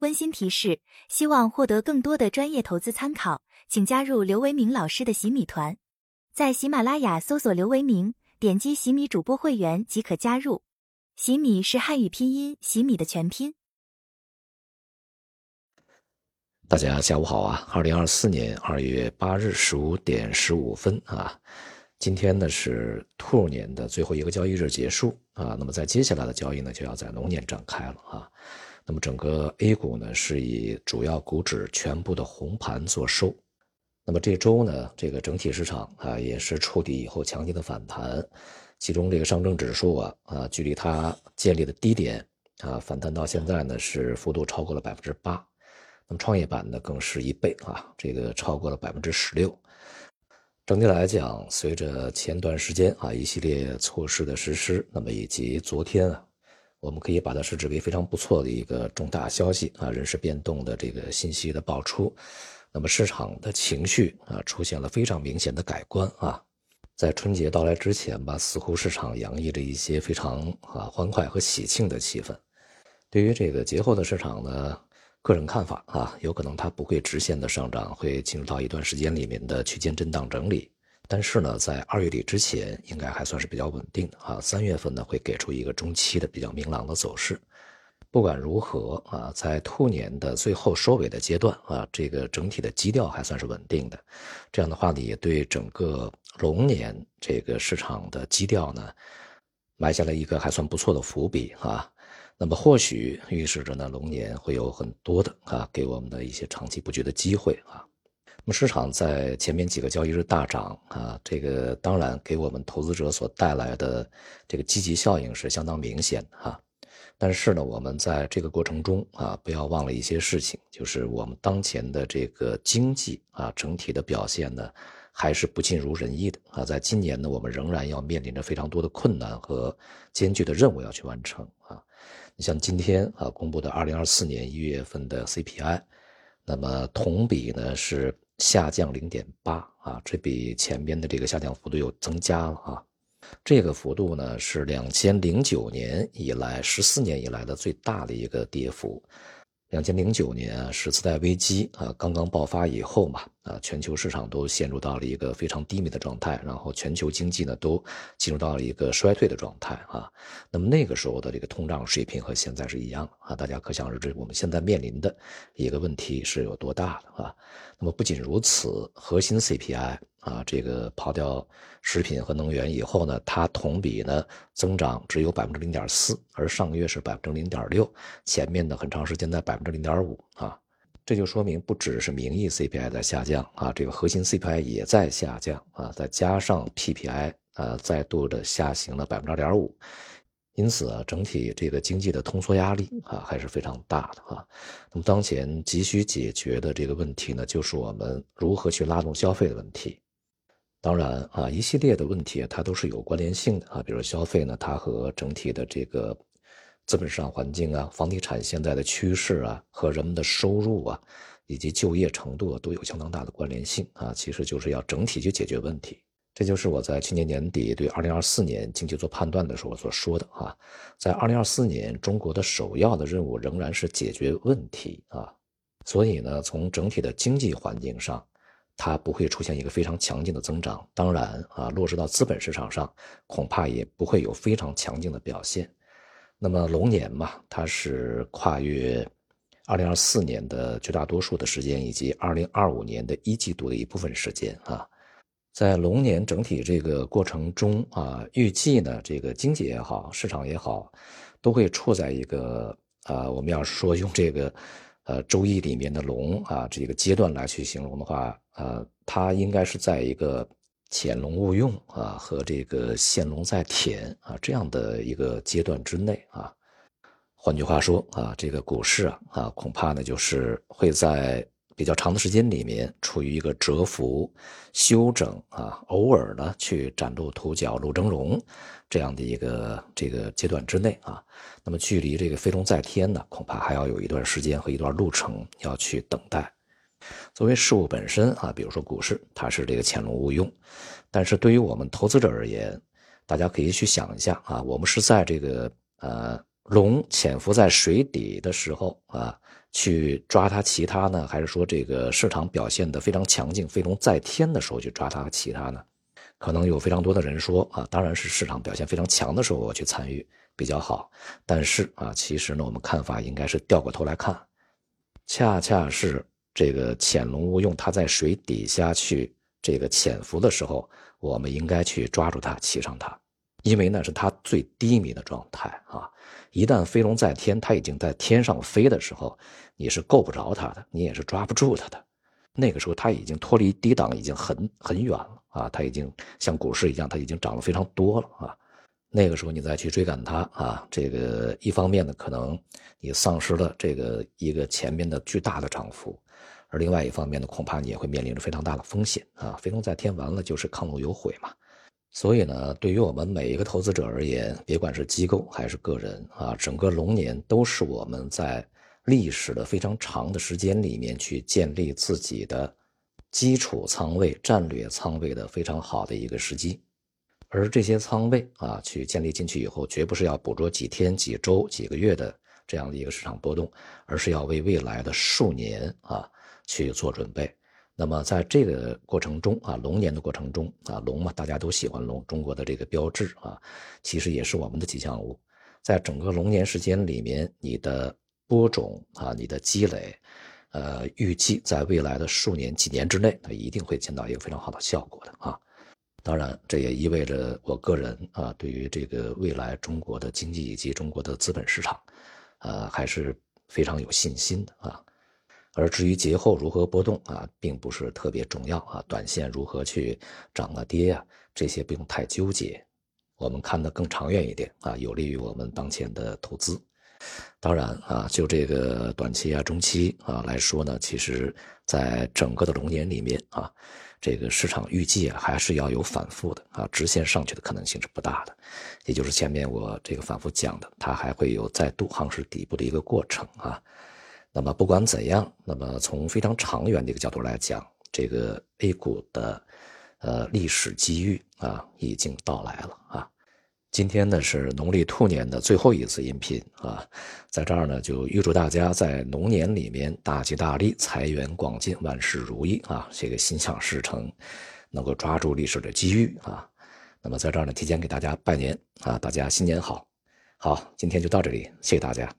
[0.00, 5.76] 温馨提示：希望获得更多的专业投资参考，请加入刘维明老师的洗米团，
[6.32, 10.62] 在喜马拉雅搜索刘维明，点击洗米主播会员即可加入。
[11.16, 13.54] 洗米是汉语拼音洗米的全拼。
[16.68, 17.66] 大家下午好啊！
[17.72, 21.36] 二零二四年二月八日十五点十五分啊，
[21.98, 28.30] 今天呢是兔年的最后一个交易日结束啊，那么在接下来的交易呢就要在龙年展开了啊。
[28.88, 33.36] 那么整个 A 股呢是以主要股指全部的红盘做收。
[34.02, 38.26] 那么这周呢，这个整体市场啊也是触底以后强劲的反弹，
[38.78, 42.26] 其中这个上证指数啊啊距离它建立的低点
[42.60, 45.34] 啊反弹到现在呢是幅度超过了百分之八，
[46.08, 49.54] 那么创业板呢更是一倍啊，这个超过了百分之十六。
[50.64, 56.24] 整体来讲，随着前段时间啊一系列措施的实施，那么以及昨天啊。
[56.80, 62.14] 我们可以把它设置为非常不错的一个重大消息啊，人事变动的这个信息的爆出，
[62.72, 66.40] 那么市场的情绪啊出现了非常明显的改观啊，
[66.96, 72.36] 在春节到来之前吧，似乎市场洋溢着一些非常啊欢快和喜庆的气氛。
[73.10, 74.80] 对于这个节后的市场呢，
[75.22, 80.70] 个人看法啊，有可能它不会直线的上涨，会进入到一段时间里面的区间震荡整理。
[81.10, 84.38] 但是呢，在二月底之前，应该还算是比较稳定的啊。
[84.42, 87.40] 三月份呢，会给出一个中期的比较明朗的走势。
[88.10, 93.98] 不管如何啊，在兔年的最后收尾的阶段啊，这个整体的基调还算是稳定的。
[94.52, 98.92] 这样的话呢，也对整个龙年这个市场的基调呢，
[99.76, 101.90] 埋下了一个还算不错的伏笔啊。
[102.36, 107.84] 那么或许预示着呢，龙年会有很多的啊，给我们的一些长期布局的机会啊。
[108.48, 114.10] 么市场在前面几个交易日大涨啊，这个当然给我们投资者所带来的
[114.48, 116.58] 这个积极效应是相当明显的哈。
[117.18, 124.72] 但是呢，我们在这个过程中啊，不要忘了一些事情，就是我们当前的这个经济啊，整体的表现呢，
[125.12, 126.64] 还是不尽如人意的啊。
[126.64, 129.76] 在今年呢，我们仍然要面临着非常多的困难和
[130.14, 131.82] 艰巨的任务要去完成啊。
[132.34, 135.82] 你像今天啊公布的二零二四年一月份的 CPI，
[136.46, 138.16] 那么同比呢是。
[138.38, 142.82] 下降零点八啊，这比前边的这个下降幅度又增加了啊，
[143.44, 149.02] 这个幅度呢是两千零九年以来十四年以来的最大的一个跌幅。
[149.70, 157.82] 两千零九年啊，是次贷危机啊刚刚爆发以后嘛，啊，全球市场都陷入到了一个非常低迷的状态，然后全球经济呢都
[158.16, 160.10] 进入到了一个衰退的状态啊。
[160.50, 165.16] 那么那个时候的这个通胀水平和现在是一样啊，大家可想而知我们现在面临的
[165.54, 167.34] 一个问题是有多大的啊。
[167.78, 169.98] 那么不仅如此，核心 CPI。
[170.20, 171.46] 啊，这个抛掉
[171.80, 174.22] 食品和能源以后呢，它同比呢
[174.52, 177.90] 增长只有百分之零点四，而上个月是百分之零点六，
[178.26, 180.58] 前面的很长时间在百分之零点五啊，
[181.08, 189.74] 这就说明不只是名义 CPI 在下降啊，这个核心 CPI 也在下降啊，再加上 PPI 啊再度的下行了百分之二点五，
[190.52, 194.44] 因此啊，整体这个经济的通缩压力啊还是非常大的啊。
[194.92, 199.98] 那么当前急需解决的这个问题呢，就是我们如何去拉动消费的问题。
[200.82, 206.14] 当然啊，一系列的问题它都是有关联性的啊，比如消费呢，它和整体的这个
[206.88, 210.98] 资本市场环境啊、房地产现在的趋势啊、和人们的收入啊
[211.46, 216.02] 以及就业程度啊都有相当大的关联性啊，其实就是要整体去解决问题。
[216.34, 220.56] 这就是我在去年年底对二零二四年经济做判断的时候所说的啊，
[220.96, 225.30] 在二零二四年，中国的首要的任务仍然是解决问题啊，
[225.84, 228.24] 所以呢，从整体的经济环境上。
[228.80, 232.88] 它不会出现一个非常强劲的增长，当然啊，落实到资本市场上，
[233.26, 235.68] 恐怕也不会有非常强劲的表现。
[236.38, 239.06] 那么龙年嘛，它是跨越
[239.66, 244.86] 二零二四年的绝大多数的时间，以及二零二五年的一季度的一部分时间啊。
[245.52, 250.92] 在龙年整体这个过程中啊，预计呢，这个经济也好，市场也好，
[251.42, 254.52] 都会处在一个啊，我们要是说用这个。
[255.04, 260.46] 呃，周易里面的龙啊，这个阶段来去形容的话，呃，它应该是在一个
[260.90, 266.52] 潜龙勿用啊和这个现龙在田啊这样的一个阶段之内啊。
[267.34, 271.46] 换句话说啊，这个股市啊啊，恐怕呢就是会在。
[271.78, 274.28] 比较长的时间里面处于一个蛰伏、
[274.72, 278.42] 休整啊，偶尔呢去崭露头角、露峥嵘
[278.90, 281.22] 这样的一个这个阶段之内啊，
[281.62, 286.52] 那么距离这个飞龙在天呢，恐怕还要有一段时间和一段路程要去等待。
[287.34, 290.50] 作为事物本身啊，比如说股市，它是这个潜龙勿用，
[291.10, 292.80] 但是对于我们投资者而言，
[293.26, 299.38] 大家可以去想一下啊，我们是在这个呃龙潜伏在水底的时候啊。
[299.70, 305.78] 去抓它其他呢，还是说这个市场表现的非常强劲、飞龙在天的时候去抓它其他呢？
[306.38, 311.10] 可能有非常多的人说啊，当然是市场表现非常强的时候我去参与比较好。
[311.44, 314.34] 但是啊，其实呢，我们看法应该是掉过头来看，
[315.26, 316.24] 恰恰是
[316.58, 319.32] 这个潜龙勿用，它在水底下去
[319.62, 320.90] 这个潜伏的时候，
[321.20, 323.16] 我们应该去抓住它，骑上它，
[323.62, 326.10] 因为那是它最低迷的状态啊。
[326.50, 329.38] 一旦飞龙在天，它已经在天上飞的时候，
[329.76, 332.04] 你是够不着它的，你也是抓不住它的。
[332.54, 335.40] 那个时候，它已经脱离低档已经很很远了。
[335.50, 338.56] 啊，它已经像股市一样，它已经涨得非常多了啊。
[339.10, 342.58] 那个时候你再去追赶它啊，这个一方面呢，可能
[343.00, 346.18] 你丧失了这个一个前面的巨大的涨幅，
[346.68, 349.58] 而另外一方面呢，恐怕你也会面临着非常大的风险啊。
[349.62, 351.50] 飞龙在天完了就是亢龙有悔嘛。
[352.10, 358.66] 所以呢，对于我们每一个投资者而言，别管是机构还是个人啊，整个龙年都是我们在
[359.04, 362.74] 历史的非常长的时间里面去建立自己的。
[363.30, 366.80] 基础仓位、战略仓位的非常好的一个时机，
[367.48, 372.34] 而这些仓位啊，去建立进去以后，绝不是要捕捉几天、几周、几个月的
[372.66, 373.70] 这样的一个市场波动，
[374.06, 376.28] 而是要为未来的数年啊
[376.66, 377.52] 去做准备。
[377.96, 383.60] 那么在这个过程中啊，龙年的过程中啊，龙嘛，大家都喜欢龙，中国的这个标志啊，
[384.02, 385.38] 其实也是我们的吉祥物。
[385.82, 388.14] 在整个龙年时间里面，你的
[388.46, 390.14] 播种啊，你的积累。
[390.72, 395.58] 呃，预计在未来的数年、几年之内，它一定会见到一个非常好的效果的啊。
[396.28, 401.98] 当然，这也意味着我个人啊，对于这个未来中国的经济以及中国的资本市场，
[402.58, 403.34] 呃，还是
[403.68, 405.02] 非常有信心的啊。
[405.72, 409.02] 而至于节后如何波动啊，并不是特别重要啊。
[409.08, 410.18] 短线如何去
[410.52, 412.84] 涨啊跌啊，这些不用太纠结。
[413.38, 416.78] 我们看得更长远一点啊，有利于我们当前的投资。
[417.60, 421.54] 当然啊，就这个短期啊、中期啊来说呢，其实
[421.84, 423.70] 在整个的龙年里面啊，
[424.20, 428.56] 这个市场预计啊还是要有反复的啊，直线上去的可能性是不大的。
[429.06, 433.82] 也就是前面我这个反复讲的，它还会有再度夯实底部的一个过程啊。
[434.52, 439.62] 那么不管怎样，那么从非常长远的一个角度来讲，这个 A 股的
[440.20, 443.28] 呃历史机遇啊已经到来了啊。
[443.90, 447.04] 今天呢是农历兔年的最后一次音频啊，
[447.50, 454.30] 在这儿呢就预祝大家在龙年里面大吉大利、财源广进、万事如意啊，这个心想事成，
[454.90, 456.68] 能够抓住历史的机遇啊。
[457.22, 460.06] 那么在这儿呢提前给大家拜年啊，大家新年好！
[460.58, 462.30] 好，今天就到这里，谢谢大家。